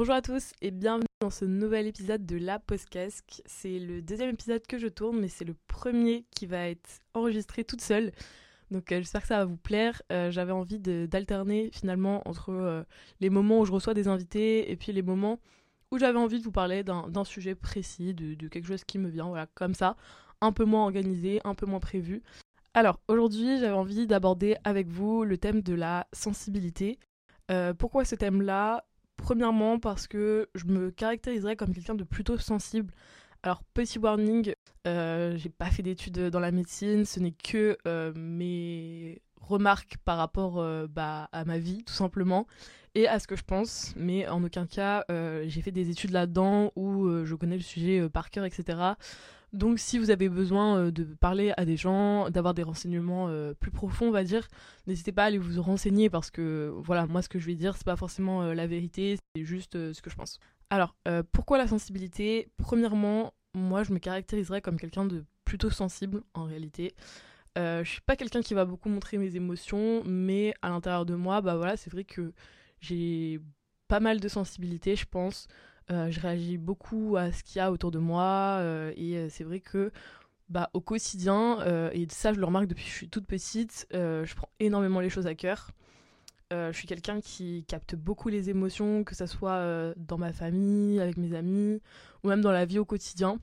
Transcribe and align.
Bonjour 0.00 0.14
à 0.14 0.22
tous 0.22 0.54
et 0.62 0.70
bienvenue 0.70 1.04
dans 1.20 1.28
ce 1.28 1.44
nouvel 1.44 1.86
épisode 1.86 2.24
de 2.24 2.38
La 2.38 2.58
Postcasque. 2.58 3.42
C'est 3.44 3.78
le 3.78 4.00
deuxième 4.00 4.30
épisode 4.30 4.66
que 4.66 4.78
je 4.78 4.86
tourne, 4.86 5.20
mais 5.20 5.28
c'est 5.28 5.44
le 5.44 5.54
premier 5.66 6.24
qui 6.30 6.46
va 6.46 6.70
être 6.70 7.02
enregistré 7.12 7.64
toute 7.64 7.82
seule. 7.82 8.10
Donc 8.70 8.92
euh, 8.92 9.00
j'espère 9.00 9.20
que 9.20 9.26
ça 9.28 9.36
va 9.36 9.44
vous 9.44 9.58
plaire. 9.58 10.00
Euh, 10.10 10.30
J'avais 10.30 10.52
envie 10.52 10.78
d'alterner 10.78 11.68
finalement 11.70 12.26
entre 12.26 12.48
euh, 12.48 12.82
les 13.20 13.28
moments 13.28 13.60
où 13.60 13.66
je 13.66 13.72
reçois 13.72 13.92
des 13.92 14.08
invités 14.08 14.72
et 14.72 14.76
puis 14.76 14.90
les 14.90 15.02
moments 15.02 15.38
où 15.90 15.98
j'avais 15.98 16.18
envie 16.18 16.38
de 16.38 16.44
vous 16.44 16.50
parler 16.50 16.82
d'un 16.82 17.24
sujet 17.24 17.54
précis, 17.54 18.14
de, 18.14 18.48
quelque 18.48 18.68
chose 18.68 18.84
qui 18.84 18.98
me 18.98 19.10
vient, 19.10 19.28
voilà, 19.28 19.48
comme 19.54 19.74
ça, 19.74 19.98
un 20.40 20.52
peu 20.52 20.64
moins 20.64 20.84
organisé, 20.84 21.42
un 21.44 21.54
peu 21.54 21.66
moins 21.66 21.78
prévu. 21.78 22.22
Alors 22.72 23.00
aujourd'hui 23.06 23.58
j'avais 23.58 23.74
envie 23.74 24.06
d'aborder 24.06 24.56
avec 24.64 24.88
vous 24.88 25.24
le 25.24 25.36
thème 25.36 25.60
de 25.60 25.74
la 25.74 26.06
sensibilité. 26.14 26.98
Pourquoi 27.78 28.04
ce 28.06 28.14
thème-là 28.14 28.84
Premièrement 29.22 29.78
parce 29.78 30.06
que 30.06 30.48
je 30.54 30.64
me 30.64 30.90
caractériserais 30.90 31.56
comme 31.56 31.74
quelqu'un 31.74 31.94
de 31.94 32.04
plutôt 32.04 32.38
sensible. 32.38 32.92
Alors 33.42 33.62
petit 33.74 33.98
warning, 33.98 34.54
euh, 34.86 35.36
j'ai 35.36 35.48
pas 35.48 35.66
fait 35.66 35.82
d'études 35.82 36.28
dans 36.28 36.40
la 36.40 36.50
médecine, 36.50 37.04
ce 37.04 37.20
n'est 37.20 37.32
que 37.32 37.78
euh, 37.86 38.12
mes 38.14 39.22
remarques 39.40 39.96
par 40.04 40.18
rapport 40.18 40.58
euh, 40.58 40.86
bah, 40.86 41.28
à 41.32 41.44
ma 41.44 41.58
vie 41.58 41.82
tout 41.84 41.94
simplement 41.94 42.46
et 42.94 43.08
à 43.08 43.18
ce 43.18 43.26
que 43.26 43.36
je 43.36 43.44
pense, 43.44 43.94
mais 43.96 44.26
en 44.28 44.42
aucun 44.42 44.66
cas 44.66 45.04
j'ai 45.08 45.62
fait 45.62 45.70
des 45.70 45.90
études 45.90 46.10
là-dedans 46.10 46.72
où 46.74 47.08
je 47.24 47.34
connais 47.34 47.56
le 47.56 47.62
sujet 47.62 48.08
par 48.10 48.30
cœur, 48.30 48.44
etc. 48.44 48.78
Donc 49.52 49.80
si 49.80 49.98
vous 49.98 50.10
avez 50.10 50.28
besoin 50.28 50.78
euh, 50.78 50.90
de 50.90 51.02
parler 51.02 51.52
à 51.56 51.64
des 51.64 51.76
gens, 51.76 52.30
d'avoir 52.30 52.54
des 52.54 52.62
renseignements 52.62 53.28
euh, 53.28 53.52
plus 53.54 53.72
profonds, 53.72 54.08
on 54.08 54.12
va 54.12 54.22
dire, 54.22 54.46
n'hésitez 54.86 55.12
pas 55.12 55.24
à 55.24 55.26
aller 55.26 55.38
vous 55.38 55.60
renseigner 55.60 56.08
parce 56.08 56.30
que 56.30 56.72
voilà, 56.76 57.06
moi 57.06 57.20
ce 57.22 57.28
que 57.28 57.38
je 57.38 57.46
vais 57.46 57.56
dire, 57.56 57.76
c'est 57.76 57.84
pas 57.84 57.96
forcément 57.96 58.42
euh, 58.42 58.54
la 58.54 58.66
vérité, 58.66 59.18
c'est 59.34 59.44
juste 59.44 59.72
ce 59.92 60.00
que 60.00 60.10
je 60.10 60.16
pense. 60.16 60.38
Alors, 60.72 60.94
pourquoi 61.32 61.58
la 61.58 61.66
sensibilité? 61.66 62.48
Premièrement, 62.56 63.34
moi 63.54 63.82
je 63.82 63.92
me 63.92 63.98
caractériserais 63.98 64.60
comme 64.60 64.78
quelqu'un 64.78 65.04
de 65.04 65.24
plutôt 65.44 65.70
sensible 65.70 66.22
en 66.32 66.44
réalité. 66.44 66.94
je 67.56 67.82
suis 67.84 68.02
pas 68.02 68.14
quelqu'un 68.14 68.40
qui 68.40 68.54
va 68.54 68.64
beaucoup 68.64 68.88
montrer 68.88 69.18
mes 69.18 69.34
émotions, 69.34 70.04
mais 70.04 70.54
à 70.62 70.68
l'intérieur 70.68 71.06
de 71.06 71.16
moi, 71.16 71.40
bah 71.40 71.56
voilà, 71.56 71.76
c'est 71.76 71.90
vrai 71.90 72.04
que 72.04 72.32
j'ai 72.78 73.40
pas 73.88 73.98
mal 73.98 74.20
de 74.20 74.28
sensibilité, 74.28 74.94
je 74.94 75.06
pense. 75.06 75.48
Euh, 75.90 76.10
je 76.10 76.20
réagis 76.20 76.56
beaucoup 76.56 77.16
à 77.16 77.32
ce 77.32 77.42
qu'il 77.42 77.56
y 77.56 77.60
a 77.60 77.72
autour 77.72 77.90
de 77.90 77.98
moi 77.98 78.58
euh, 78.60 78.92
et 78.96 79.16
euh, 79.16 79.28
c'est 79.28 79.42
vrai 79.42 79.58
que 79.58 79.90
bah, 80.48 80.70
au 80.72 80.80
quotidien, 80.80 81.58
et 81.92 82.06
ça 82.10 82.32
je 82.32 82.40
le 82.40 82.44
remarque 82.44 82.66
depuis 82.66 82.82
que 82.84 82.90
je 82.90 82.94
suis 82.96 83.08
toute 83.08 83.24
petite, 83.24 83.86
je 83.92 84.34
prends 84.34 84.48
énormément 84.58 84.98
les 84.98 85.08
choses 85.08 85.28
à 85.28 85.36
cœur. 85.36 85.70
je 86.50 86.72
suis 86.72 86.88
quelqu'un 86.88 87.20
qui 87.20 87.64
capte 87.68 87.94
beaucoup 87.94 88.28
les 88.28 88.50
émotions, 88.50 89.04
que 89.04 89.14
ce 89.14 89.26
soit 89.26 89.94
dans 89.96 90.18
ma 90.18 90.32
famille, 90.32 90.98
avec 90.98 91.18
mes 91.18 91.36
amis, 91.36 91.80
ou 92.24 92.28
même 92.28 92.40
dans 92.40 92.50
la 92.50 92.64
vie 92.64 92.80
au 92.80 92.84
quotidien. 92.84 93.38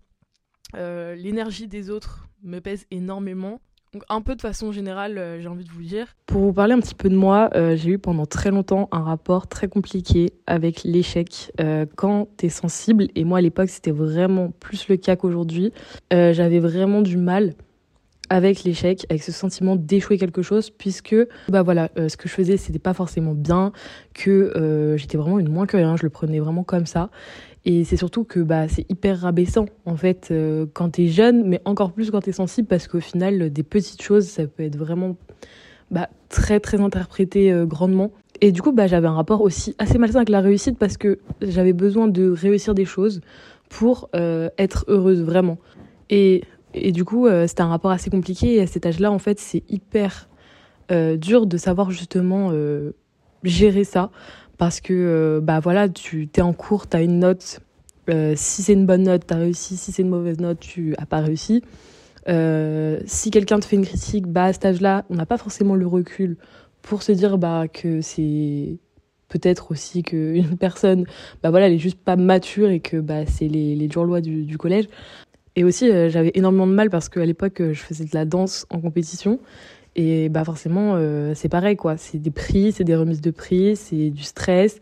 L'énergie 0.74 1.70
des 1.70 1.90
autres 1.90 2.28
me 2.44 2.60
pèse 2.60 2.86
énormément 2.92 3.62
un 4.10 4.22
peu 4.22 4.36
de 4.36 4.42
façon 4.42 4.72
générale, 4.72 5.18
euh, 5.18 5.42
j'ai 5.42 5.48
envie 5.48 5.64
de 5.64 5.72
vous 5.72 5.84
dire. 5.84 6.08
Pour 6.26 6.42
vous 6.42 6.54
parler 6.54 6.74
un 6.74 6.80
petit 6.80 6.96
peu 6.96 7.10
de 7.10 7.16
moi, 7.16 7.50
euh, 7.56 7.76
j'ai 7.76 7.92
eu 7.92 8.00
pendant 8.00 8.26
très 8.26 8.52
longtemps 8.52 8.90
un 8.92 9.02
rapport 9.02 9.48
très 9.48 9.68
compliqué 9.68 10.34
avec 10.46 10.84
l'échec. 10.84 11.52
Euh, 11.60 11.86
quand 11.96 12.28
t'es 12.38 12.50
sensible, 12.50 13.08
et 13.16 13.24
moi 13.24 13.40
à 13.40 13.42
l'époque 13.42 13.70
c'était 13.70 13.92
vraiment 13.92 14.52
plus 14.60 14.88
le 14.88 14.98
cas 14.98 15.16
qu'aujourd'hui, 15.16 15.72
j'avais 16.12 16.60
vraiment 16.60 17.02
du 17.02 17.18
mal 17.18 17.54
avec 18.30 18.64
l'échec, 18.64 19.06
avec 19.10 19.24
ce 19.24 19.32
sentiment 19.32 19.78
d'échouer 19.78 20.18
quelque 20.18 20.42
chose, 20.42 20.70
puisque 20.70 21.16
bah 21.48 21.64
voilà, 21.64 21.90
ce 21.96 22.18
que 22.18 22.28
je 22.28 22.34
faisais 22.34 22.58
c'était 22.58 22.80
pas 22.80 22.94
forcément 22.94 23.34
bien, 23.34 23.72
que 24.14 24.96
j'étais 24.98 25.18
vraiment 25.18 25.40
une 25.40 25.50
moins 25.50 25.66
que 25.66 25.78
rien, 25.78 25.96
je 25.96 26.04
le 26.04 26.10
prenais 26.10 26.40
vraiment 26.40 26.64
comme 26.64 26.86
ça. 26.86 27.10
Et 27.70 27.84
c'est 27.84 27.98
surtout 27.98 28.24
que 28.24 28.40
bah, 28.40 28.70
c'est 28.70 28.90
hyper 28.90 29.20
rabaissant, 29.20 29.66
en 29.86 29.98
fait, 29.98 30.30
euh, 30.32 30.66
quand 30.74 30.92
t'es 30.92 31.10
jeune, 31.10 31.44
mais 31.46 31.62
encore 31.66 31.92
plus 31.92 32.12
quand 32.12 32.22
t'es 32.22 32.32
sensible, 32.32 32.66
parce 32.66 32.88
qu'au 32.88 33.02
final, 33.02 33.52
des 33.52 33.64
petites 33.64 34.02
choses, 34.02 34.26
ça 34.26 34.48
peut 34.48 34.64
être 34.64 34.78
vraiment 34.78 35.18
bah, 35.92 36.08
très, 36.30 36.62
très 36.62 36.80
interprété 36.80 37.52
euh, 37.52 37.66
grandement. 37.66 38.14
Et 38.40 38.54
du 38.54 38.62
coup, 38.62 38.72
bah, 38.72 38.88
j'avais 38.88 39.10
un 39.10 39.14
rapport 39.14 39.42
aussi 39.42 39.76
assez 39.80 39.98
malsain 39.98 40.20
avec 40.20 40.30
la 40.30 40.40
réussite, 40.40 40.80
parce 40.80 40.96
que 40.96 41.20
j'avais 41.42 41.74
besoin 41.74 42.08
de 42.08 42.30
réussir 42.30 42.74
des 42.74 42.86
choses 42.86 43.20
pour 43.68 44.10
euh, 44.16 44.48
être 44.58 44.86
heureuse, 44.88 45.22
vraiment. 45.22 45.58
Et, 46.10 46.46
et 46.74 46.94
du 46.94 47.04
coup, 47.04 47.28
c'était 47.48 47.64
un 47.64 47.68
rapport 47.68 47.92
assez 47.92 48.10
compliqué, 48.10 48.56
et 48.56 48.62
à 48.62 48.68
cet 48.68 48.86
âge-là, 48.86 49.12
en 49.12 49.20
fait, 49.20 49.42
c'est 49.42 49.64
hyper 49.68 50.30
dur 50.90 51.48
de 51.48 51.58
savoir 51.58 51.92
justement 51.92 52.54
gérer 53.44 53.84
ça 53.84 54.10
parce 54.58 54.82
que 54.82 54.94
euh, 54.94 55.42
bah 55.42 55.60
voilà, 55.60 55.88
tu 55.90 56.30
es 56.36 56.42
en 56.42 56.54
cours, 56.54 56.88
tu 56.90 56.98
as 56.98 57.02
une 57.02 57.20
note. 57.20 57.60
Euh, 58.10 58.34
si 58.36 58.64
c'est 58.64 58.74
une 58.74 58.86
bonne 58.86 59.04
note, 59.04 59.28
tu 59.28 59.34
as 59.34 59.38
réussi. 59.38 59.78
Si 59.78 59.92
c'est 59.92 60.02
une 60.02 60.10
mauvaise 60.10 60.40
note, 60.40 60.60
tu 60.60 60.96
as 60.98 61.06
pas 61.06 61.20
réussi. 61.20 61.64
Euh, 62.28 63.00
si 63.06 63.32
quelqu'un 63.32 63.60
te 63.60 63.66
fait 63.66 63.76
une 63.76 63.86
critique, 63.86 64.28
bah 64.28 64.46
à 64.46 64.54
cet 64.54 64.66
âge-là, 64.66 65.06
on 65.10 65.16
n'a 65.16 65.26
pas 65.26 65.38
forcément 65.38 65.76
le 65.76 65.88
recul 65.88 66.38
pour 66.82 67.04
se 67.04 67.12
dire 67.12 67.38
bah 67.38 67.68
que 67.72 68.02
c'est 68.02 68.78
peut-être 69.30 69.72
aussi 69.72 70.04
qu'une 70.04 70.58
personne, 70.60 71.06
bah 71.44 71.52
voilà, 71.52 71.68
elle 71.68 71.74
est 71.74 71.80
juste 71.80 72.00
pas 72.00 72.16
mature 72.16 72.70
et 72.70 72.80
que 72.80 72.98
bah 72.98 73.26
c'est 73.26 73.48
les, 73.48 73.76
les 73.76 73.88
dures 73.88 74.06
lois 74.06 74.22
du 74.22 74.58
collège. 74.58 74.88
Et 75.56 75.64
aussi, 75.64 75.90
j'avais 76.10 76.32
énormément 76.36 76.68
de 76.68 76.74
mal 76.74 76.92
parce 76.92 77.10
qu'à 77.10 77.26
l'époque, 77.26 77.58
je 77.60 77.80
faisais 77.80 78.06
de 78.06 78.12
la 78.14 78.26
danse 78.26 78.68
en 78.70 78.80
compétition 78.80 79.40
et 79.98 80.30
bah 80.30 80.46
forcément, 80.46 80.94
euh, 80.96 81.34
c'est 81.36 81.50
pareil, 81.50 81.76
quoi. 81.76 81.98
C'est 81.98 82.20
des 82.20 82.30
prix, 82.30 82.72
c'est 82.72 82.84
des 82.84 82.96
remises 82.96 83.20
de 83.20 83.32
prix, 83.32 83.76
c'est 83.76 84.12
du 84.12 84.22
stress. 84.22 84.80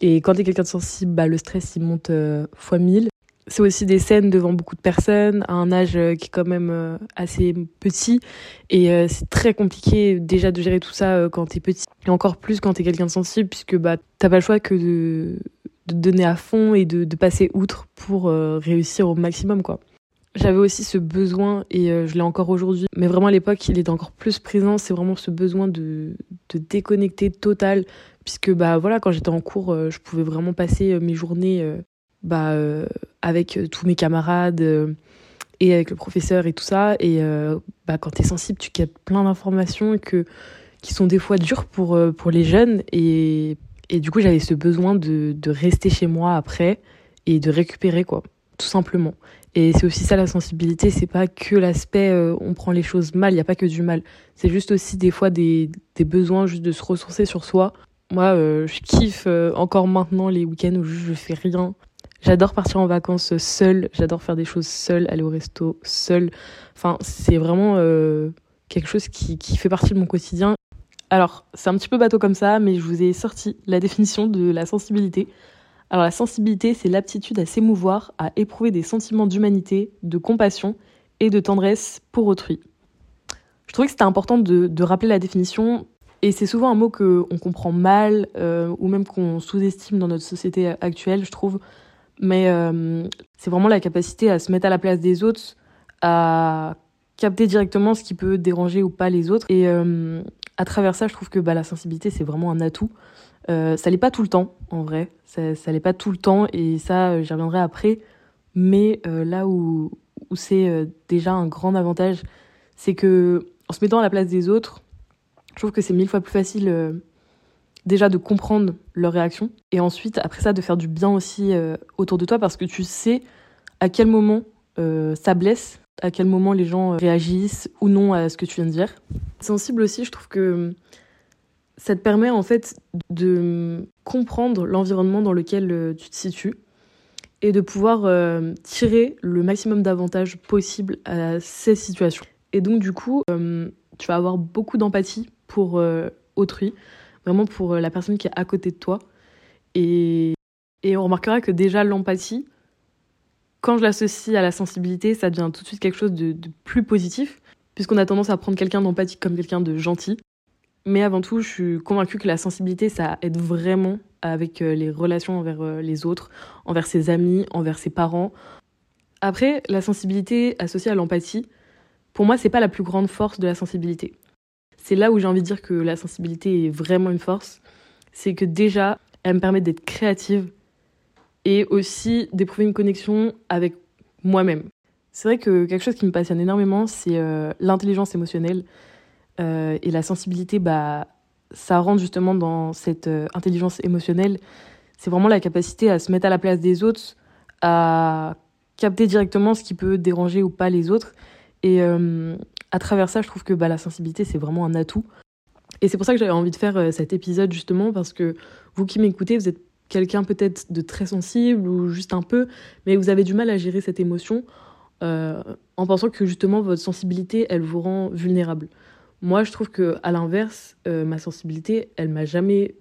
Et 0.00 0.16
quand 0.16 0.34
tu 0.34 0.40
es 0.40 0.44
quelqu'un 0.44 0.62
de 0.62 0.68
sensible, 0.68 1.12
bah, 1.12 1.28
le 1.28 1.38
stress, 1.38 1.76
il 1.76 1.82
monte 1.82 2.10
euh, 2.10 2.46
fois 2.54 2.78
mille. 2.78 3.08
C'est 3.46 3.62
aussi 3.62 3.86
des 3.86 4.00
scènes 4.00 4.30
devant 4.30 4.52
beaucoup 4.52 4.74
de 4.74 4.80
personnes, 4.80 5.44
à 5.48 5.54
un 5.54 5.70
âge 5.72 5.96
euh, 5.96 6.16
qui 6.16 6.26
est 6.26 6.30
quand 6.30 6.46
même 6.46 6.98
assez 7.14 7.54
petit. 7.78 8.20
Et 8.68 9.08
c'est 9.08 9.30
très 9.30 9.54
compliqué 9.54 10.18
déjà 10.20 10.50
de 10.50 10.60
gérer 10.60 10.80
tout 10.80 10.92
ça 10.92 11.28
quand 11.32 11.46
tu 11.46 11.58
es 11.58 11.60
petit. 11.60 11.84
Et 12.06 12.10
encore 12.10 12.36
plus 12.36 12.60
quand 12.60 12.74
tu 12.74 12.82
es 12.82 12.84
quelqu'un 12.84 13.06
de 13.06 13.10
sensible, 13.10 13.48
puisque 13.48 13.76
bah, 13.76 13.96
t'as 14.18 14.28
pas 14.28 14.36
le 14.36 14.42
choix 14.42 14.60
que 14.60 14.74
de, 14.74 15.38
de 15.86 15.94
donner 15.94 16.24
à 16.24 16.36
fond 16.36 16.74
et 16.74 16.84
de, 16.84 17.04
de 17.04 17.16
passer 17.16 17.48
outre 17.54 17.86
pour 17.94 18.28
réussir 18.28 19.08
au 19.08 19.14
maximum, 19.14 19.62
quoi. 19.62 19.78
J'avais 20.40 20.58
aussi 20.58 20.84
ce 20.84 20.98
besoin, 20.98 21.64
et 21.68 21.90
euh, 21.90 22.06
je 22.06 22.14
l'ai 22.14 22.20
encore 22.20 22.48
aujourd'hui, 22.48 22.86
mais 22.96 23.08
vraiment 23.08 23.26
à 23.26 23.32
l'époque, 23.32 23.68
il 23.68 23.76
est 23.78 23.88
encore 23.88 24.12
plus 24.12 24.38
présent, 24.38 24.78
c'est 24.78 24.94
vraiment 24.94 25.16
ce 25.16 25.32
besoin 25.32 25.66
de, 25.66 26.16
de 26.50 26.58
déconnecter 26.58 27.32
total, 27.32 27.84
puisque 28.24 28.52
bah 28.52 28.78
voilà, 28.78 29.00
quand 29.00 29.10
j'étais 29.10 29.30
en 29.30 29.40
cours, 29.40 29.72
euh, 29.72 29.90
je 29.90 29.98
pouvais 29.98 30.22
vraiment 30.22 30.52
passer 30.52 30.92
euh, 30.92 31.00
mes 31.00 31.14
journées 31.14 31.64
bah, 32.22 32.54
avec 33.20 33.58
tous 33.70 33.86
mes 33.86 33.96
camarades 33.96 34.60
et 35.60 35.74
avec 35.74 35.90
le 35.90 35.96
professeur 35.96 36.46
et 36.46 36.52
tout 36.52 36.64
ça, 36.64 36.94
et 37.00 37.20
bah, 37.86 37.98
quand 37.98 38.10
tu 38.10 38.22
es 38.22 38.24
sensible, 38.24 38.58
tu 38.58 38.70
captes 38.70 38.98
plein 39.04 39.24
d'informations 39.24 39.98
que, 39.98 40.24
qui 40.82 40.94
sont 40.94 41.06
des 41.06 41.18
fois 41.18 41.36
dures 41.38 41.64
pour, 41.64 41.98
pour 42.16 42.30
les 42.30 42.44
jeunes, 42.44 42.82
et, 42.92 43.56
et 43.90 44.00
du 44.00 44.10
coup 44.10 44.20
j'avais 44.20 44.38
ce 44.38 44.54
besoin 44.54 44.94
de, 44.94 45.32
de 45.36 45.50
rester 45.50 45.90
chez 45.90 46.06
moi 46.06 46.36
après 46.36 46.80
et 47.26 47.40
de 47.40 47.50
récupérer 47.50 48.04
quoi 48.04 48.22
tout 48.58 48.66
simplement. 48.66 49.14
Et 49.54 49.72
c'est 49.72 49.86
aussi 49.86 50.04
ça 50.04 50.16
la 50.16 50.26
sensibilité, 50.26 50.90
c'est 50.90 51.06
pas 51.06 51.26
que 51.26 51.56
l'aspect 51.56 52.10
euh, 52.10 52.36
on 52.40 52.54
prend 52.54 52.72
les 52.72 52.82
choses 52.82 53.14
mal, 53.14 53.32
il 53.32 53.36
n'y 53.36 53.40
a 53.40 53.44
pas 53.44 53.54
que 53.54 53.66
du 53.66 53.82
mal. 53.82 54.02
C'est 54.34 54.48
juste 54.48 54.72
aussi 54.72 54.96
des 54.96 55.10
fois 55.10 55.30
des, 55.30 55.70
besoins 56.00 56.46
juste 56.46 56.62
de 56.62 56.72
se 56.72 56.82
ressourcer 56.82 57.24
sur 57.24 57.44
soi. 57.44 57.72
Moi, 58.12 58.24
euh, 58.24 58.66
je 58.66 58.80
kiffe 58.80 59.24
euh, 59.26 59.52
encore 59.54 59.88
maintenant 59.88 60.28
les 60.28 60.44
week-ends 60.44 60.74
où 60.74 60.84
je, 60.84 60.94
je 60.94 61.12
fais 61.14 61.34
rien. 61.34 61.74
J'adore 62.20 62.52
partir 62.52 62.80
en 62.80 62.86
vacances 62.86 63.36
seule, 63.38 63.88
j'adore 63.92 64.22
faire 64.22 64.36
des 64.36 64.44
choses 64.44 64.66
seule, 64.66 65.06
aller 65.08 65.22
au 65.22 65.28
resto 65.28 65.78
seule. 65.82 66.30
Enfin, 66.76 66.98
c'est 67.00 67.38
vraiment 67.38 67.76
quelque 68.68 68.88
chose 68.88 69.08
qui, 69.08 69.38
qui 69.38 69.56
fait 69.56 69.68
partie 69.68 69.94
de 69.94 69.98
mon 69.98 70.06
quotidien. 70.06 70.56
Alors, 71.10 71.46
c'est 71.54 71.70
un 71.70 71.74
petit 71.74 71.88
peu 71.88 71.96
bateau 71.96 72.18
comme 72.18 72.34
ça, 72.34 72.58
mais 72.58 72.74
je 72.74 72.80
vous 72.80 73.02
ai 73.02 73.12
sorti 73.12 73.56
la 73.66 73.78
définition 73.78 74.26
de 74.26 74.50
la 74.50 74.66
sensibilité. 74.66 75.28
Alors 75.90 76.04
la 76.04 76.10
sensibilité, 76.10 76.74
c'est 76.74 76.88
l'aptitude 76.88 77.38
à 77.38 77.46
s'émouvoir, 77.46 78.12
à 78.18 78.30
éprouver 78.36 78.70
des 78.70 78.82
sentiments 78.82 79.26
d'humanité, 79.26 79.90
de 80.02 80.18
compassion 80.18 80.76
et 81.20 81.30
de 81.30 81.40
tendresse 81.40 82.00
pour 82.12 82.26
autrui. 82.26 82.60
Je 83.66 83.72
trouvais 83.72 83.86
que 83.86 83.92
c'était 83.92 84.04
important 84.04 84.38
de, 84.38 84.82
rappeler 84.82 85.08
la 85.08 85.18
définition, 85.18 85.86
et 86.22 86.32
c'est 86.32 86.46
souvent 86.46 86.70
un 86.70 86.74
mot 86.74 86.90
qu'on 86.90 87.38
comprend 87.40 87.72
mal, 87.72 88.26
euh, 88.36 88.74
ou 88.78 88.88
même 88.88 89.04
qu'on 89.06 89.40
sous-estime 89.40 89.98
dans 89.98 90.08
notre 90.08 90.24
société 90.24 90.74
actuelle, 90.80 91.24
je 91.24 91.30
trouve. 91.30 91.58
Mais 92.20 92.48
euh, 92.48 93.04
c'est 93.36 93.50
vraiment 93.50 93.68
la 93.68 93.80
capacité 93.80 94.30
à 94.30 94.38
se 94.38 94.50
mettre 94.50 94.66
à 94.66 94.70
la 94.70 94.78
place 94.78 95.00
des 95.00 95.22
autres, 95.22 95.56
à 96.02 96.76
capter 97.16 97.46
directement 97.46 97.94
ce 97.94 98.02
qui 98.02 98.14
peut 98.14 98.38
déranger 98.38 98.82
ou 98.82 98.90
pas 98.90 99.10
les 99.10 99.30
autres. 99.30 99.46
Et 99.50 99.68
euh, 99.68 100.22
à 100.56 100.64
travers 100.64 100.94
ça, 100.94 101.06
je 101.08 101.12
trouve 101.12 101.28
que 101.28 101.38
bah, 101.38 101.54
la 101.54 101.64
sensibilité, 101.64 102.10
c'est 102.10 102.24
vraiment 102.24 102.50
un 102.50 102.60
atout. 102.60 102.90
Euh, 103.50 103.76
ça 103.76 103.90
l'est 103.90 103.98
pas 103.98 104.10
tout 104.10 104.22
le 104.22 104.28
temps, 104.28 104.54
en 104.70 104.82
vrai. 104.82 105.10
Ça, 105.24 105.54
ça 105.54 105.72
l'est 105.72 105.80
pas 105.80 105.94
tout 105.94 106.10
le 106.10 106.16
temps, 106.16 106.46
et 106.52 106.78
ça, 106.78 107.10
euh, 107.10 107.22
j'y 107.22 107.32
reviendrai 107.32 107.58
après. 107.58 108.00
Mais 108.54 109.00
euh, 109.06 109.24
là 109.24 109.46
où, 109.46 109.90
où 110.30 110.36
c'est 110.36 110.88
déjà 111.08 111.32
un 111.32 111.46
grand 111.46 111.74
avantage, 111.74 112.22
c'est 112.76 112.94
que 112.94 113.46
en 113.68 113.72
se 113.72 113.78
mettant 113.82 113.98
à 113.98 114.02
la 114.02 114.10
place 114.10 114.26
des 114.26 114.48
autres, 114.48 114.82
je 115.54 115.60
trouve 115.60 115.72
que 115.72 115.80
c'est 115.80 115.94
mille 115.94 116.08
fois 116.08 116.20
plus 116.20 116.32
facile 116.32 117.02
déjà 117.86 118.08
de 118.08 118.16
comprendre 118.16 118.74
leurs 118.94 119.12
réactions 119.12 119.50
et 119.72 119.80
ensuite 119.80 120.18
après 120.18 120.40
ça 120.40 120.52
de 120.52 120.60
faire 120.60 120.76
du 120.76 120.88
bien 120.88 121.08
aussi 121.10 121.52
autour 121.98 122.16
de 122.18 122.24
toi 122.24 122.38
parce 122.38 122.56
que 122.56 122.64
tu 122.64 122.84
sais 122.84 123.22
à 123.80 123.88
quel 123.88 124.06
moment 124.06 124.42
ça 124.76 125.34
blesse, 125.34 125.80
à 126.00 126.10
quel 126.10 126.26
moment 126.26 126.52
les 126.52 126.64
gens 126.64 126.96
réagissent 126.96 127.68
ou 127.80 127.88
non 127.88 128.12
à 128.12 128.28
ce 128.28 128.36
que 128.36 128.46
tu 128.46 128.56
viens 128.56 128.66
de 128.66 128.70
dire. 128.70 128.94
Sensible 129.40 129.82
aussi, 129.82 130.04
je 130.04 130.10
trouve 130.10 130.28
que 130.28 130.74
ça 131.78 131.96
te 131.96 132.00
permet 132.00 132.28
en 132.28 132.42
fait 132.42 132.78
de 133.08 133.88
comprendre 134.04 134.66
l'environnement 134.66 135.22
dans 135.22 135.32
lequel 135.32 135.72
euh, 135.72 135.94
tu 135.94 136.10
te 136.10 136.16
situes 136.16 136.54
et 137.40 137.52
de 137.52 137.60
pouvoir 137.60 138.00
tirer 138.64 139.14
le 139.22 139.44
maximum 139.44 139.80
d'avantages 139.82 140.36
possible 140.38 140.96
à 141.04 141.38
ces 141.38 141.76
situations. 141.76 142.24
Et 142.52 142.60
donc 142.60 142.80
du 142.80 142.90
coup, 142.90 143.22
tu 143.28 144.06
vas 144.08 144.16
avoir 144.16 144.38
beaucoup 144.38 144.76
d'empathie 144.76 145.30
pour 145.46 145.80
autrui 146.34 146.74
vraiment 147.28 147.44
pour 147.44 147.74
euh, 147.74 147.80
la 147.80 147.90
personne 147.90 148.16
qui 148.16 148.26
est 148.26 148.32
à 148.34 148.44
côté 148.44 148.70
de 148.70 148.76
toi. 148.76 148.98
Et, 149.74 150.34
et 150.82 150.96
on 150.96 151.04
remarquera 151.04 151.40
que 151.40 151.50
déjà 151.50 151.84
l'empathie, 151.84 152.46
quand 153.60 153.76
je 153.76 153.82
l'associe 153.82 154.34
à 154.36 154.42
la 154.42 154.50
sensibilité, 154.50 155.14
ça 155.14 155.30
devient 155.30 155.50
tout 155.52 155.62
de 155.62 155.66
suite 155.66 155.80
quelque 155.80 155.96
chose 155.96 156.12
de, 156.12 156.34
plus 156.64 156.84
positif, 156.84 157.40
puisqu'on 157.74 157.98
a 157.98 158.06
tendance 158.06 158.30
à 158.30 158.36
prendre 158.36 158.56
quelqu'un 158.56 158.80
d'empathique 158.80 159.20
comme 159.20 159.36
quelqu'un 159.36 159.60
de 159.60 159.76
gentil. 159.76 160.16
Mais 160.88 161.02
avant 161.02 161.20
tout, 161.20 161.40
je 161.40 161.48
suis 161.48 161.78
convaincue 161.78 162.18
que 162.18 162.26
la 162.26 162.36
sensibilité, 162.36 162.88
ça 162.88 163.18
aide 163.22 163.36
vraiment 163.36 163.98
avec 164.22 164.62
euh, 164.62 164.74
les 164.74 164.90
relations 164.90 165.38
envers 165.38 165.60
euh, 165.60 165.80
les 165.80 166.06
autres, 166.06 166.30
envers 166.64 166.86
ses 166.86 167.10
amis, 167.10 167.46
envers 167.52 167.78
ses 167.78 167.90
parents. 167.90 168.32
Après, 169.20 169.62
la 169.68 169.80
sensibilité 169.80 170.56
associée 170.58 170.90
à 170.90 170.94
l'empathie, 170.94 171.46
pour 172.14 172.24
moi, 172.24 172.36
c'est 172.36 172.48
pas 172.48 172.60
la 172.60 172.68
plus 172.68 172.82
grande 172.82 173.08
force 173.08 173.38
de 173.38 173.46
la 173.46 173.54
sensibilité 173.54 174.14
c'est 174.88 174.94
là 174.94 175.12
où 175.12 175.18
j'ai 175.18 175.26
envie 175.26 175.42
de 175.42 175.46
dire 175.46 175.60
que 175.60 175.74
la 175.74 175.96
sensibilité 175.96 176.64
est 176.64 176.70
vraiment 176.70 177.10
une 177.10 177.18
force. 177.18 177.60
C'est 178.12 178.34
que 178.34 178.46
déjà, 178.46 178.98
elle 179.22 179.34
me 179.34 179.40
permet 179.40 179.60
d'être 179.60 179.84
créative 179.84 180.50
et 181.44 181.66
aussi 181.66 182.30
d'éprouver 182.32 182.64
une 182.64 182.72
connexion 182.72 183.34
avec 183.50 183.74
moi-même. 184.24 184.64
C'est 185.12 185.28
vrai 185.28 185.36
que 185.36 185.66
quelque 185.66 185.82
chose 185.82 185.94
qui 185.94 186.06
me 186.06 186.10
passionne 186.10 186.40
énormément, 186.40 186.86
c'est 186.86 187.18
euh, 187.18 187.52
l'intelligence 187.60 188.14
émotionnelle. 188.14 188.64
Euh, 189.40 189.78
et 189.82 189.90
la 189.90 190.02
sensibilité, 190.02 190.58
bah, 190.58 191.06
ça 191.50 191.78
rentre 191.78 192.00
justement 192.00 192.34
dans 192.34 192.72
cette 192.72 193.06
euh, 193.06 193.26
intelligence 193.34 193.80
émotionnelle. 193.84 194.38
C'est 194.98 195.10
vraiment 195.10 195.28
la 195.28 195.40
capacité 195.40 195.90
à 195.90 195.98
se 195.98 196.10
mettre 196.10 196.26
à 196.26 196.30
la 196.30 196.38
place 196.38 196.60
des 196.60 196.82
autres, 196.82 197.16
à 197.62 198.36
capter 198.76 199.06
directement 199.06 199.54
ce 199.54 199.62
qui 199.62 199.74
peut 199.74 199.98
déranger 199.98 200.42
ou 200.42 200.50
pas 200.50 200.70
les 200.70 200.90
autres. 200.90 201.14
Et 201.62 201.80
à 202.70 202.78
travers 202.78 203.08
ça, 203.08 203.22
je 203.22 203.28
trouve 203.28 203.44
que 203.44 203.54
bah, 203.54 203.68
la 203.68 203.78
sensibilité, 203.78 204.24
c'est 204.24 204.38
vraiment 204.38 204.64
un 204.64 204.74
atout. 204.74 205.04
Et 205.80 205.88
c'est 205.88 205.96
pour 205.96 206.06
ça 206.06 206.12
que 206.12 206.18
j'avais 206.18 206.30
envie 206.30 206.50
de 206.50 206.56
faire 206.56 206.76
euh, 206.76 206.90
cet 206.90 207.12
épisode, 207.12 207.52
justement, 207.52 207.92
parce 207.92 208.12
que 208.12 208.34
vous 208.74 208.86
qui 208.86 208.98
m'écoutez, 208.98 209.38
vous 209.38 209.48
êtes 209.48 209.60
quelqu'un 209.88 210.24
peut-être 210.24 210.70
de 210.70 210.80
très 210.80 211.06
sensible 211.06 211.66
ou 211.66 211.88
juste 211.88 212.12
un 212.12 212.22
peu, 212.22 212.48
mais 212.86 212.96
vous 212.96 213.08
avez 213.08 213.24
du 213.24 213.34
mal 213.34 213.48
à 213.48 213.56
gérer 213.56 213.80
cette 213.80 214.00
émotion 214.00 214.44
euh, 215.02 215.42
en 215.76 215.86
pensant 215.86 216.10
que 216.10 216.26
justement 216.26 216.60
votre 216.60 216.82
sensibilité, 216.82 217.46
elle 217.48 217.62
vous 217.62 217.80
rend 217.80 218.08
vulnérable. 218.10 218.68
Moi, 219.20 219.44
je 219.44 219.52
trouve 219.52 219.70
que 219.70 219.96
à 220.02 220.12
l'inverse, 220.12 220.76
euh, 220.86 221.04
ma 221.04 221.18
sensibilité, 221.18 221.90
elle 221.96 222.08
m'a 222.08 222.24
jamais 222.24 222.76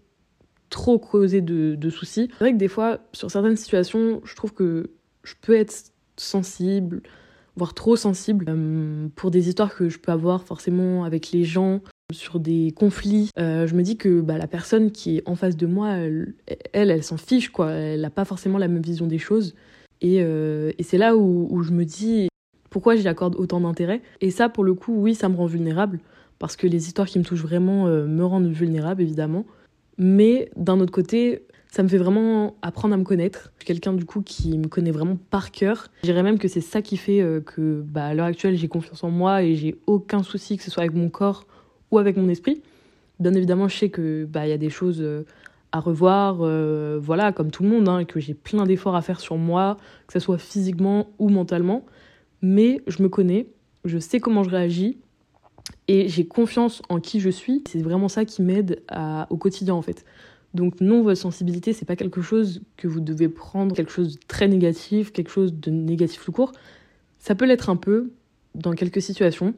trop 0.69 0.99
causé 0.99 1.41
de, 1.41 1.89
soucis. 1.89 2.29
C'est 2.31 2.39
vrai 2.39 2.53
que 2.53 2.57
des 2.57 2.67
fois, 2.67 2.99
sur 3.13 3.31
certaines 3.31 3.55
situations, 3.55 4.21
je 4.23 4.35
trouve 4.35 4.53
que 4.53 4.91
je 5.23 5.33
peux 5.41 5.55
être 5.55 5.91
sensible, 6.17 7.01
voire 7.55 7.73
trop 7.73 7.95
sensible 7.95 8.45
euh, 8.49 9.07
pour 9.15 9.31
des 9.31 9.49
histoires 9.49 9.75
que 9.75 9.89
je 9.89 9.97
peux 9.97 10.11
avoir 10.11 10.43
forcément 10.43 11.05
avec 11.05 11.31
les 11.31 11.43
gens 11.43 11.81
sur 12.13 12.39
des 12.39 12.73
conflits. 12.75 13.31
Euh, 13.39 13.65
je 13.65 13.75
me 13.75 13.81
dis 13.81 13.97
que 13.97 14.21
bah, 14.21 14.37
la 14.37 14.47
personne 14.47 14.91
qui 14.91 15.17
est 15.17 15.23
en 15.25 15.35
face 15.35 15.57
de 15.57 15.65
moi, 15.65 15.93
elle, 15.93 16.35
elle, 16.73 17.03
s'en 17.03 17.17
fiche, 17.17 17.49
quoi. 17.49 17.71
Elle 17.71 18.01
n'a 18.01 18.09
pas 18.09 18.25
forcément 18.25 18.57
la 18.57 18.67
même 18.67 18.83
vision 18.83 19.07
des 19.07 19.19
choses. 19.19 19.55
Et, 20.01 20.17
et 20.17 20.83
c'est 20.83 20.99
là 20.99 21.17
où, 21.17 21.47
où, 21.49 21.63
je 21.63 21.71
me 21.71 21.83
dis 21.83 22.27
pourquoi 22.69 22.95
j'y 22.95 23.07
accorde 23.07 23.35
autant 23.35 23.59
d'intérêt. 23.59 24.03
Et 24.21 24.29
ça, 24.29 24.47
pour 24.47 24.63
le 24.63 24.75
coup, 24.75 24.93
oui, 24.93 25.15
ça 25.15 25.27
me 25.27 25.35
rend 25.35 25.47
vulnérable, 25.47 25.99
parce 26.39 26.55
que 26.55 26.67
les 26.67 26.87
histoires 26.87 27.07
qui 27.07 27.19
me 27.19 27.23
touchent 27.23 27.41
vraiment 27.41 27.85
me 27.85 28.23
rendent 28.23 28.51
vulnérable, 28.51 29.01
évidemment. 29.01 29.45
Mais 29.97 30.49
d'un 30.55 30.79
autre 30.79 30.91
côté, 30.91 31.47
ça 31.69 31.83
me 31.83 31.87
fait 31.87 31.97
vraiment 31.97 32.55
apprendre 32.61 32.93
à 32.93 32.97
me 32.97 33.03
connaître. 33.03 33.51
Je 33.57 33.65
suis 33.65 33.67
quelqu'un 33.67 33.93
du 33.93 34.05
coup 34.05 34.21
qui 34.21 34.57
me 34.57 34.67
connaît 34.67 34.91
vraiment 34.91 35.17
par 35.29 35.51
cœur. 35.51 35.87
Je 36.01 36.07
dirais 36.07 36.23
même 36.23 36.39
que 36.39 36.47
c'est 36.47 36.61
ça 36.61 36.81
qui 36.81 36.97
fait 36.97 37.21
euh, 37.21 37.41
que 37.41 37.83
bah, 37.85 38.05
à 38.05 38.13
l'heure 38.13 38.25
actuelle 38.25 38.55
j'ai 38.55 38.67
confiance 38.67 39.03
en 39.03 39.11
moi 39.11 39.43
et 39.43 39.55
j'ai 39.55 39.75
aucun 39.85 40.23
souci 40.23 40.57
que 40.57 40.63
ce 40.63 40.71
soit 40.71 40.83
avec 40.83 40.95
mon 40.95 41.09
corps 41.09 41.45
ou 41.91 41.99
avec 41.99 42.17
mon 42.17 42.29
esprit. 42.29 42.61
Bien 43.19 43.33
évidemment, 43.33 43.67
je 43.67 43.77
sais 43.77 43.89
que 43.89 44.25
bah 44.25 44.45
il 44.45 44.49
y 44.49 44.53
a 44.53 44.57
des 44.57 44.69
choses 44.69 45.01
euh, 45.01 45.25
à 45.71 45.79
revoir, 45.79 46.37
euh, 46.41 46.99
voilà, 47.01 47.31
comme 47.31 47.51
tout 47.51 47.63
le 47.63 47.69
monde, 47.69 47.89
hein, 47.89 48.05
que 48.05 48.19
j'ai 48.19 48.33
plein 48.33 48.63
d'efforts 48.63 48.95
à 48.95 49.01
faire 49.01 49.19
sur 49.19 49.37
moi, 49.37 49.77
que 50.07 50.13
ce 50.13 50.19
soit 50.19 50.37
physiquement 50.37 51.09
ou 51.19 51.29
mentalement. 51.29 51.85
Mais 52.41 52.81
je 52.87 53.01
me 53.01 53.09
connais, 53.09 53.47
je 53.83 53.97
sais 53.97 54.19
comment 54.19 54.43
je 54.43 54.49
réagis 54.49 54.97
et 55.87 56.07
j'ai 56.07 56.25
confiance 56.25 56.81
en 56.89 56.99
qui 56.99 57.19
je 57.19 57.29
suis. 57.29 57.63
C'est 57.67 57.81
vraiment 57.81 58.09
ça 58.09 58.25
qui 58.25 58.41
m'aide 58.41 58.83
au 59.29 59.37
quotidien 59.37 59.73
en 59.73 59.81
fait. 59.81 60.05
Donc 60.53 60.81
non, 60.81 61.03
votre 61.03 61.19
sensibilité, 61.19 61.73
c'est 61.73 61.85
pas 61.85 61.95
quelque 61.95 62.21
chose 62.21 62.61
que 62.77 62.87
vous 62.87 62.99
devez 62.99 63.29
prendre 63.29 63.75
quelque 63.75 63.91
chose 63.91 64.15
de 64.15 64.19
très 64.27 64.47
négatif, 64.47 65.11
quelque 65.11 65.29
chose 65.31 65.53
de 65.53 65.69
négatif 65.69 66.23
tout 66.23 66.31
court. 66.31 66.51
Ça 67.19 67.35
peut 67.35 67.45
l'être 67.45 67.69
un 67.69 67.75
peu 67.75 68.11
dans 68.55 68.71
quelques 68.73 69.01
situations, 69.01 69.53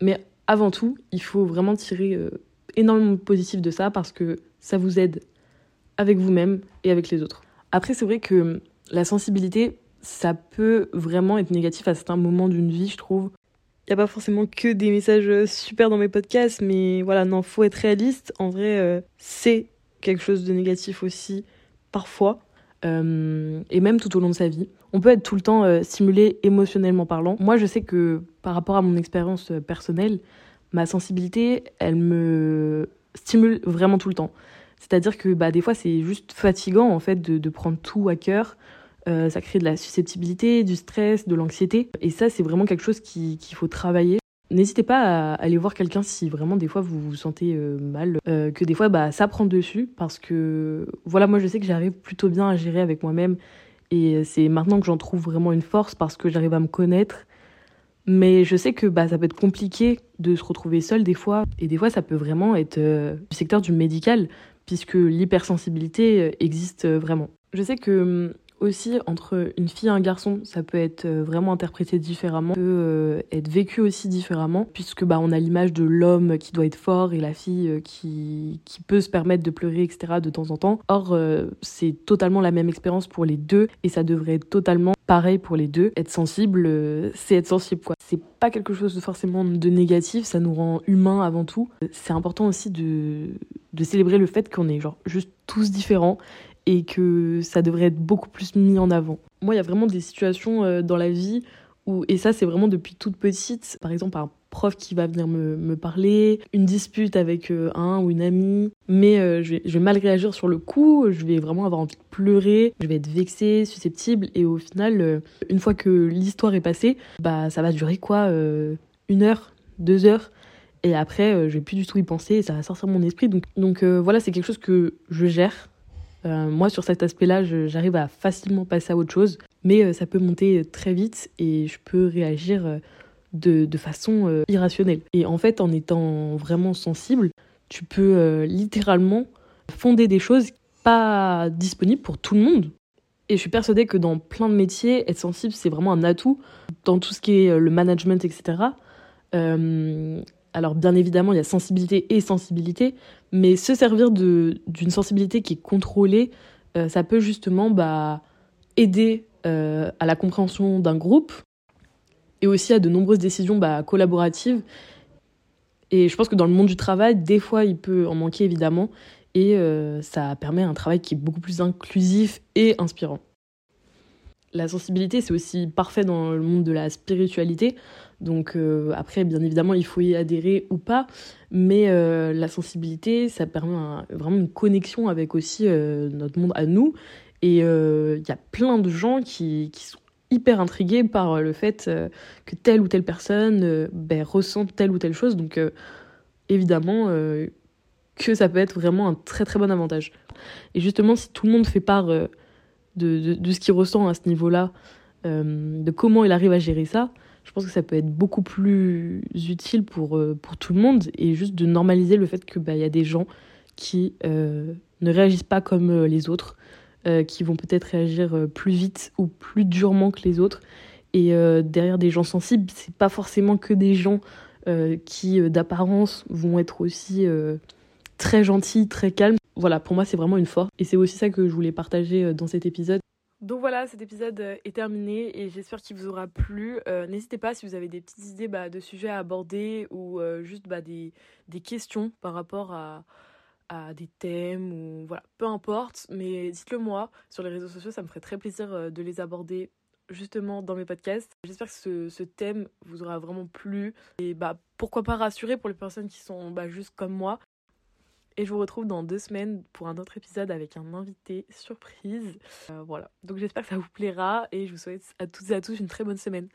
mais 0.00 0.26
avant 0.46 0.70
tout, 0.70 0.96
il 1.12 1.22
faut 1.22 1.44
vraiment 1.44 1.76
tirer 1.76 2.14
euh, 2.14 2.30
énormément 2.76 3.12
de 3.12 3.16
positif 3.16 3.60
de 3.60 3.70
ça 3.70 3.90
parce 3.90 4.10
que 4.10 4.36
ça 4.58 4.78
vous 4.78 4.98
aide 4.98 5.22
avec 5.96 6.18
vous-même 6.18 6.60
et 6.82 6.90
avec 6.90 7.10
les 7.10 7.22
autres. 7.22 7.42
Après, 7.72 7.94
c'est 7.94 8.04
vrai 8.04 8.18
que 8.18 8.60
la 8.90 9.04
sensibilité, 9.04 9.78
ça 10.00 10.34
peut 10.34 10.88
vraiment 10.92 11.38
être 11.38 11.50
négatif 11.50 11.86
à 11.86 11.94
certains 11.94 12.16
moments 12.16 12.48
d'une 12.48 12.70
vie, 12.70 12.88
je 12.88 12.96
trouve. 12.96 13.30
N'y 13.90 13.94
a 13.94 13.96
pas 13.96 14.06
forcément 14.06 14.46
que 14.46 14.72
des 14.72 14.88
messages 14.92 15.46
super 15.46 15.90
dans 15.90 15.96
mes 15.96 16.06
podcasts, 16.06 16.62
mais 16.62 17.02
voilà, 17.02 17.24
non, 17.24 17.42
faut 17.42 17.64
être 17.64 17.74
réaliste. 17.74 18.32
En 18.38 18.48
vrai, 18.48 18.78
euh, 18.78 19.00
c'est 19.18 19.66
quelque 20.00 20.22
chose 20.22 20.44
de 20.44 20.52
négatif 20.52 21.02
aussi, 21.02 21.44
parfois, 21.90 22.38
euh, 22.84 23.60
et 23.68 23.80
même 23.80 23.98
tout 23.98 24.16
au 24.16 24.20
long 24.20 24.28
de 24.28 24.34
sa 24.34 24.46
vie. 24.46 24.68
On 24.92 25.00
peut 25.00 25.08
être 25.08 25.24
tout 25.24 25.34
le 25.34 25.40
temps 25.40 25.64
euh, 25.64 25.82
stimulé 25.82 26.38
émotionnellement 26.44 27.04
parlant. 27.04 27.34
Moi, 27.40 27.56
je 27.56 27.66
sais 27.66 27.80
que 27.80 28.22
par 28.42 28.54
rapport 28.54 28.76
à 28.76 28.82
mon 28.82 28.96
expérience 28.96 29.50
euh, 29.50 29.60
personnelle, 29.60 30.20
ma 30.72 30.86
sensibilité, 30.86 31.64
elle 31.80 31.96
me 31.96 32.90
stimule 33.16 33.60
vraiment 33.64 33.98
tout 33.98 34.08
le 34.08 34.14
temps. 34.14 34.30
C'est-à-dire 34.78 35.18
que 35.18 35.34
bah, 35.34 35.50
des 35.50 35.62
fois, 35.62 35.74
c'est 35.74 36.02
juste 36.02 36.30
fatigant 36.30 36.90
en 36.90 37.00
fait 37.00 37.20
de, 37.20 37.38
de 37.38 37.50
prendre 37.50 37.76
tout 37.82 38.08
à 38.08 38.14
cœur. 38.14 38.56
Ça 39.30 39.40
crée 39.40 39.58
de 39.58 39.64
la 39.64 39.76
susceptibilité, 39.76 40.64
du 40.64 40.76
stress, 40.76 41.26
de 41.26 41.34
l'anxiété. 41.34 41.90
Et 42.00 42.10
ça, 42.10 42.30
c'est 42.30 42.42
vraiment 42.42 42.64
quelque 42.64 42.82
chose 42.82 43.00
qu'il 43.00 43.38
faut 43.54 43.68
travailler. 43.68 44.20
N'hésitez 44.52 44.82
pas 44.82 45.32
à 45.32 45.34
aller 45.34 45.56
voir 45.58 45.74
quelqu'un 45.74 46.02
si 46.02 46.28
vraiment 46.28 46.56
des 46.56 46.66
fois 46.66 46.80
vous 46.80 46.98
vous 46.98 47.14
sentez 47.14 47.54
euh, 47.54 47.78
mal, 47.78 48.18
euh, 48.26 48.50
que 48.50 48.64
des 48.64 48.74
fois 48.74 48.88
bah, 48.88 49.12
ça 49.12 49.28
prend 49.28 49.46
dessus 49.46 49.88
parce 49.96 50.18
que 50.18 50.88
voilà, 51.04 51.28
moi 51.28 51.38
je 51.38 51.46
sais 51.46 51.60
que 51.60 51.66
j'arrive 51.66 51.92
plutôt 51.92 52.28
bien 52.28 52.48
à 52.48 52.56
gérer 52.56 52.80
avec 52.80 53.04
moi-même 53.04 53.36
et 53.92 54.24
c'est 54.24 54.48
maintenant 54.48 54.80
que 54.80 54.86
j'en 54.86 54.96
trouve 54.96 55.20
vraiment 55.20 55.52
une 55.52 55.62
force 55.62 55.94
parce 55.94 56.16
que 56.16 56.28
j'arrive 56.28 56.54
à 56.54 56.60
me 56.60 56.66
connaître. 56.66 57.26
Mais 58.06 58.44
je 58.44 58.56
sais 58.56 58.72
que 58.72 58.88
bah, 58.88 59.06
ça 59.06 59.18
peut 59.18 59.26
être 59.26 59.38
compliqué 59.38 60.00
de 60.18 60.34
se 60.34 60.42
retrouver 60.42 60.80
seul 60.80 61.04
des 61.04 61.14
fois 61.14 61.44
et 61.60 61.68
des 61.68 61.76
fois 61.76 61.90
ça 61.90 62.02
peut 62.02 62.16
vraiment 62.16 62.56
être 62.56 62.78
euh, 62.78 63.14
du 63.30 63.36
secteur 63.36 63.60
du 63.60 63.70
médical 63.70 64.28
puisque 64.66 64.94
l'hypersensibilité 64.94 66.34
existe 66.40 66.88
vraiment. 66.88 67.30
Je 67.52 67.62
sais 67.62 67.76
que 67.76 68.02
hum, 68.02 68.34
aussi 68.60 68.98
entre 69.06 69.52
une 69.56 69.68
fille 69.68 69.88
et 69.88 69.92
un 69.92 70.00
garçon, 70.00 70.40
ça 70.44 70.62
peut 70.62 70.78
être 70.78 71.06
euh, 71.06 71.24
vraiment 71.24 71.52
interprété 71.52 71.98
différemment, 71.98 72.54
peut 72.54 72.60
euh, 72.60 73.22
être 73.32 73.48
vécu 73.48 73.80
aussi 73.80 74.08
différemment, 74.08 74.66
puisque 74.72 75.04
bah 75.04 75.18
on 75.20 75.32
a 75.32 75.38
l'image 75.38 75.72
de 75.72 75.84
l'homme 75.84 76.38
qui 76.38 76.52
doit 76.52 76.66
être 76.66 76.76
fort 76.76 77.12
et 77.12 77.18
la 77.18 77.32
fille 77.32 77.68
euh, 77.68 77.80
qui, 77.80 78.60
qui 78.64 78.82
peut 78.82 79.00
se 79.00 79.08
permettre 79.08 79.42
de 79.42 79.50
pleurer, 79.50 79.82
etc. 79.82 80.20
de 80.22 80.30
temps 80.30 80.50
en 80.50 80.56
temps. 80.56 80.80
Or, 80.88 81.16
c'est 81.62 81.94
totalement 82.04 82.40
la 82.40 82.50
même 82.50 82.68
expérience 82.68 83.06
pour 83.06 83.24
les 83.24 83.36
deux 83.36 83.68
et 83.82 83.88
ça 83.88 84.02
devrait 84.02 84.34
être 84.34 84.48
totalement 84.48 84.92
pareil 85.06 85.38
pour 85.38 85.56
les 85.56 85.68
deux. 85.68 85.92
Être 85.96 86.10
sensible, 86.10 86.68
c'est 87.14 87.36
être 87.36 87.46
sensible 87.46 87.82
quoi. 87.82 87.96
C'est 88.04 88.20
pas 88.40 88.50
quelque 88.50 88.74
chose 88.74 88.94
de 88.94 89.00
forcément 89.00 89.44
de 89.44 89.68
négatif, 89.68 90.24
ça 90.24 90.40
nous 90.40 90.54
rend 90.54 90.80
humains 90.86 91.22
avant 91.22 91.44
tout. 91.44 91.68
C'est 91.92 92.12
important 92.12 92.46
aussi 92.46 92.70
de, 92.70 93.30
de 93.72 93.84
célébrer 93.84 94.18
le 94.18 94.26
fait 94.26 94.52
qu'on 94.52 94.68
est 94.68 94.80
genre 94.80 94.96
juste 95.06 95.30
tous 95.46 95.70
différents 95.70 96.18
et 96.70 96.84
que 96.84 97.40
ça 97.42 97.62
devrait 97.62 97.86
être 97.86 97.98
beaucoup 97.98 98.28
plus 98.28 98.54
mis 98.54 98.78
en 98.78 98.92
avant. 98.92 99.18
Moi, 99.42 99.54
il 99.54 99.56
y 99.56 99.60
a 99.60 99.64
vraiment 99.64 99.86
des 99.86 99.98
situations 99.98 100.62
euh, 100.62 100.82
dans 100.82 100.96
la 100.96 101.10
vie 101.10 101.42
où, 101.86 102.04
et 102.06 102.16
ça 102.16 102.32
c'est 102.32 102.46
vraiment 102.46 102.68
depuis 102.68 102.94
toute 102.94 103.16
petite, 103.16 103.76
par 103.80 103.90
exemple 103.90 104.16
un 104.18 104.30
prof 104.50 104.76
qui 104.76 104.94
va 104.94 105.08
venir 105.08 105.26
me, 105.26 105.74
parler, 105.74 106.40
une 106.52 106.66
dispute 106.66 107.16
avec 107.16 107.50
euh, 107.50 107.70
un 107.74 107.98
ou 107.98 108.10
une 108.10 108.22
amie, 108.22 108.70
mais 108.86 109.18
euh, 109.18 109.42
je, 109.42 109.54
vais, 109.54 109.62
je, 109.64 109.78
mal 109.80 109.98
réagir 109.98 110.32
sur 110.32 110.46
le 110.46 110.58
coup, 110.58 111.06
je 111.10 111.26
vais 111.26 111.38
vraiment 111.40 111.64
avoir 111.64 111.80
envie 111.80 111.96
de 111.96 112.02
pleurer, 112.10 112.72
je 112.80 112.86
vais 112.86 112.96
être 112.96 113.08
vexée, 113.08 113.64
susceptible, 113.64 114.28
et 114.36 114.44
au 114.44 114.58
final, 114.58 115.22
une 115.48 115.58
fois 115.58 115.74
que 115.74 115.90
l'histoire 116.06 116.54
est 116.54 116.60
passée, 116.60 116.98
bah 117.18 117.50
ça 117.50 117.62
va 117.62 117.72
durer 117.72 117.96
quoi 117.96 118.28
Une 119.08 119.22
heure, 119.22 119.54
deux 119.80 120.04
heures? 120.04 120.30
Et 120.82 120.94
après, 120.94 121.48
je 121.48 121.54
vais 121.54 121.60
plus 121.60 121.76
du 121.76 121.86
tout 121.86 121.98
y 121.98 122.02
penser 122.02 122.36
et 122.36 122.42
ça 122.42 122.54
va 122.54 122.62
sortir 122.62 122.88
mon 122.88 123.02
esprit. 123.02 123.28
Donc 123.56 123.84
voilà, 123.84 124.20
c'est 124.20 124.30
quelque 124.30 124.46
chose 124.46 124.58
que 124.58 124.94
je 125.10 125.26
gère. 125.26 125.69
Moi, 126.24 126.70
sur 126.70 126.84
cet 126.84 127.02
aspect-là, 127.02 127.44
j'arrive 127.44 127.96
à 127.96 128.08
facilement 128.08 128.64
passer 128.64 128.92
à 128.92 128.96
autre 128.96 129.12
chose. 129.12 129.38
Mais 129.64 129.92
ça 129.92 130.06
peut 130.06 130.18
monter 130.18 130.64
très 130.64 130.92
vite 130.92 131.30
et 131.38 131.66
je 131.66 131.78
peux 131.84 132.06
réagir 132.06 132.80
de, 133.32 133.64
de 133.64 133.78
façon 133.78 134.44
irrationnelle. 134.48 135.00
Et 135.12 135.26
en 135.26 135.38
fait, 135.38 135.60
en 135.60 135.70
étant 135.72 136.36
vraiment 136.36 136.74
sensible, 136.74 137.30
tu 137.68 137.84
peux 137.84 138.44
littéralement 138.44 139.26
fonder 139.70 140.08
des 140.08 140.18
choses 140.18 140.50
pas 140.82 141.48
disponibles 141.50 142.02
pour 142.02 142.18
tout 142.18 142.34
le 142.34 142.40
monde. 142.40 142.70
Et 143.28 143.36
je 143.36 143.40
suis 143.40 143.50
persuadée 143.50 143.86
que 143.86 143.96
dans 143.96 144.18
plein 144.18 144.48
de 144.48 144.54
métiers, 144.54 145.08
être 145.08 145.18
sensible, 145.18 145.52
c'est 145.52 145.68
vraiment 145.68 145.92
un 145.92 146.02
atout. 146.02 146.40
Dans 146.84 146.98
tout 146.98 147.14
ce 147.14 147.20
qui 147.20 147.44
est 147.44 147.58
le 147.58 147.70
management, 147.70 148.24
etc. 148.24 148.62
Alors 150.52 150.74
bien 150.74 150.94
évidemment, 150.94 151.32
il 151.32 151.36
y 151.36 151.40
a 151.40 151.44
sensibilité 151.44 152.14
et 152.14 152.20
sensibilité, 152.20 152.94
mais 153.32 153.56
se 153.56 153.74
servir 153.74 154.10
d'une 154.10 154.90
sensibilité 154.90 155.42
qui 155.42 155.54
est 155.54 155.62
contrôlée, 155.62 156.30
euh, 156.76 156.88
ça 156.88 157.04
peut 157.04 157.20
justement 157.20 157.70
bah, 157.70 158.22
aider 158.76 159.26
euh, 159.46 159.90
à 160.00 160.06
la 160.06 160.16
compréhension 160.16 160.80
d'un 160.80 160.96
groupe 160.96 161.32
et 162.42 162.46
aussi 162.46 162.72
à 162.72 162.78
de 162.78 162.88
nombreuses 162.88 163.18
décisions 163.18 163.58
bah, 163.58 163.82
collaboratives. 163.82 164.62
Et 165.90 166.08
je 166.08 166.16
pense 166.16 166.28
que 166.28 166.34
dans 166.34 166.46
le 166.46 166.52
monde 166.52 166.66
du 166.66 166.76
travail, 166.76 167.16
des 167.16 167.38
fois, 167.38 167.64
il 167.64 167.76
peut 167.76 168.06
en 168.06 168.14
manquer 168.14 168.44
évidemment, 168.44 168.90
et 169.34 169.56
euh, 169.56 170.02
ça 170.02 170.36
permet 170.36 170.62
un 170.62 170.74
travail 170.74 171.00
qui 171.00 171.14
est 171.14 171.18
beaucoup 171.18 171.40
plus 171.40 171.60
inclusif 171.60 172.40
et 172.54 172.74
inspirant. 172.78 173.18
La 174.52 174.66
sensibilité, 174.66 175.20
c'est 175.20 175.32
aussi 175.32 175.68
parfait 175.68 176.04
dans 176.04 176.32
le 176.32 176.42
monde 176.42 176.64
de 176.64 176.72
la 176.72 176.90
spiritualité. 176.90 177.76
Donc 178.20 178.54
euh, 178.54 178.92
après, 178.96 179.24
bien 179.24 179.40
évidemment, 179.40 179.74
il 179.74 179.84
faut 179.84 180.00
y 180.00 180.14
adhérer 180.14 180.66
ou 180.70 180.78
pas. 180.78 181.06
Mais 181.50 181.88
euh, 181.88 182.32
la 182.32 182.48
sensibilité, 182.48 183.28
ça 183.28 183.46
permet 183.46 184.04
vraiment 184.10 184.36
une 184.36 184.50
connexion 184.50 185.08
avec 185.08 185.34
aussi 185.34 185.66
notre 185.66 186.38
monde 186.38 186.52
à 186.54 186.66
nous. 186.66 186.94
Et 187.42 187.58
il 187.58 188.24
y 188.28 188.32
a 188.32 188.38
plein 188.50 188.78
de 188.78 188.90
gens 188.90 189.20
qui, 189.22 189.70
sont 189.74 189.98
hyper 190.32 190.60
intrigués 190.60 191.02
par 191.02 191.40
le 191.40 191.52
fait 191.52 191.90
que 192.46 192.54
telle 192.54 192.80
ou 192.80 192.86
telle 192.86 193.02
personne 193.02 193.88
ben, 193.92 194.22
ressent 194.22 194.66
telle 194.66 194.92
ou 194.92 194.98
telle 194.98 195.14
chose. 195.14 195.36
Donc 195.36 195.58
évidemment, 196.48 197.08
que 198.20 198.34
ça 198.34 198.48
peut 198.48 198.58
être 198.58 198.78
vraiment 198.78 199.08
un 199.08 199.14
très 199.14 199.44
très 199.44 199.58
bon 199.58 199.70
avantage. 199.70 200.12
Et 200.74 200.80
justement, 200.80 201.16
si 201.16 201.30
tout 201.30 201.46
le 201.46 201.52
monde 201.52 201.66
fait 201.66 201.80
part 201.80 202.08
euh, 202.10 202.26
de, 202.96 203.38
ce 203.50 203.60
qu'il 203.60 203.74
ressent 203.74 204.08
à 204.08 204.14
ce 204.14 204.20
niveau-là, 204.26 204.72
euh, 205.26 205.82
de 205.82 205.90
comment 205.90 206.24
il 206.24 206.32
arrive 206.32 206.52
à 206.52 206.58
gérer 206.58 206.84
ça, 206.84 207.10
je 207.44 207.52
pense 207.52 207.64
que 207.64 207.70
ça 207.70 207.82
peut 207.82 207.96
être 207.96 208.06
beaucoup 208.06 208.42
plus 208.42 209.22
utile 209.34 209.84
pour, 209.84 210.16
euh, 210.16 210.38
pour 210.40 210.56
tout 210.56 210.72
le 210.72 210.80
monde 210.80 211.04
et 211.16 211.34
juste 211.34 211.54
de 211.54 211.66
normaliser 211.66 212.16
le 212.16 212.26
fait 212.26 212.44
qu'il 212.44 212.62
bah, 212.62 212.74
y 212.74 212.84
a 212.84 212.88
des 212.88 213.04
gens 213.04 213.26
qui 213.76 214.14
ne 214.22 214.74
réagissent 215.02 215.42
pas 215.42 215.62
comme 215.62 216.04
les 216.04 216.28
autres, 216.28 216.58
qui 217.26 217.44
vont 217.44 217.56
peut-être 217.56 217.84
réagir 217.84 218.46
plus 218.52 218.72
vite 218.72 219.10
ou 219.16 219.26
plus 219.26 219.64
durement 219.64 220.10
que 220.10 220.20
les 220.22 220.38
autres. 220.38 220.60
Et 221.14 221.30
derrière 221.64 221.96
des 221.96 222.10
gens 222.10 222.22
sensibles, 222.22 222.70
c'est 222.74 222.94
pas 222.94 223.08
forcément 223.08 223.56
que 223.56 223.72
des 223.72 223.94
gens 223.94 224.20
qui, 225.06 225.40
d'apparence, 225.50 226.26
vont 226.28 226.58
être 226.58 226.82
aussi 226.82 227.26
très 228.20 228.44
gentil, 228.44 228.86
très 228.86 229.10
calme. 229.10 229.36
Voilà, 229.56 229.80
pour 229.80 229.94
moi, 229.94 230.04
c'est 230.04 230.16
vraiment 230.16 230.36
une 230.36 230.46
force. 230.46 230.68
Et 230.78 230.84
c'est 230.84 230.96
aussi 230.96 231.16
ça 231.16 231.30
que 231.30 231.48
je 231.48 231.52
voulais 231.52 231.72
partager 231.72 232.24
euh, 232.24 232.32
dans 232.32 232.46
cet 232.46 232.66
épisode. 232.66 233.00
Donc 233.40 233.60
voilà, 233.60 233.86
cet 233.86 234.02
épisode 234.02 234.38
euh, 234.40 234.56
est 234.64 234.76
terminé 234.76 235.38
et 235.40 235.48
j'espère 235.48 235.80
qu'il 235.80 235.96
vous 235.96 236.06
aura 236.06 236.26
plu. 236.26 236.78
Euh, 236.86 237.06
n'hésitez 237.06 237.38
pas 237.38 237.54
si 237.54 237.66
vous 237.66 237.74
avez 237.74 237.88
des 237.88 238.00
petites 238.00 238.24
idées 238.26 238.48
bah, 238.48 238.68
de 238.68 238.80
sujets 238.80 239.08
à 239.08 239.18
aborder 239.18 239.86
ou 239.90 240.20
juste 240.42 240.68
bah, 240.68 240.80
des, 240.80 241.12
questions 241.64 242.12
par 242.20 242.34
rapport 242.34 242.72
à, 242.72 243.04
des 243.94 244.08
thèmes 244.18 244.72
ou 244.72 245.06
voilà, 245.06 245.22
peu 245.38 245.46
importe. 245.46 246.06
Mais 246.10 246.50
dites-le 246.50 246.78
moi 246.78 247.10
sur 247.30 247.42
les 247.42 247.50
réseaux 247.50 247.68
sociaux, 247.68 247.90
ça 247.90 248.02
me 248.02 248.08
ferait 248.08 248.20
très 248.20 248.36
plaisir 248.36 248.90
de 248.90 249.02
les 249.02 249.20
aborder 249.20 249.70
justement 250.10 250.62
dans 250.62 250.74
mes 250.74 250.84
podcasts. 250.84 251.36
J'espère 251.44 251.68
que 251.68 251.72
ce, 251.72 252.08
ce, 252.08 252.22
thème 252.22 252.68
vous 252.84 253.02
aura 253.02 253.18
vraiment 253.18 253.46
plu 253.46 253.94
et 254.18 254.34
bah 254.34 254.58
pourquoi 254.76 255.02
pas 255.02 255.16
rassurer 255.16 255.56
pour 255.56 255.68
les 255.68 255.74
personnes 255.74 256.08
qui 256.08 256.18
sont 256.20 256.50
bah, 256.50 256.68
juste 256.68 256.92
comme 256.96 257.12
moi 257.12 257.38
et 258.40 258.46
je 258.46 258.54
vous 258.54 258.58
retrouve 258.58 258.86
dans 258.86 259.02
deux 259.02 259.18
semaines 259.18 259.62
pour 259.74 259.88
un 259.88 259.98
autre 259.98 260.16
épisode 260.16 260.50
avec 260.50 260.78
un 260.78 260.94
invité 260.94 261.44
surprise. 261.50 262.38
Euh, 262.70 262.82
voilà. 262.86 263.10
Donc 263.22 263.36
j'espère 263.36 263.64
que 263.64 263.68
ça 263.68 263.76
vous 263.76 263.88
plaira 263.92 264.48
et 264.50 264.66
je 264.66 264.72
vous 264.72 264.78
souhaite 264.78 265.02
à 265.18 265.26
toutes 265.26 265.50
et 265.50 265.54
à 265.54 265.60
tous 265.60 265.78
une 265.78 265.88
très 265.88 266.04
bonne 266.04 266.16
semaine. 266.16 266.48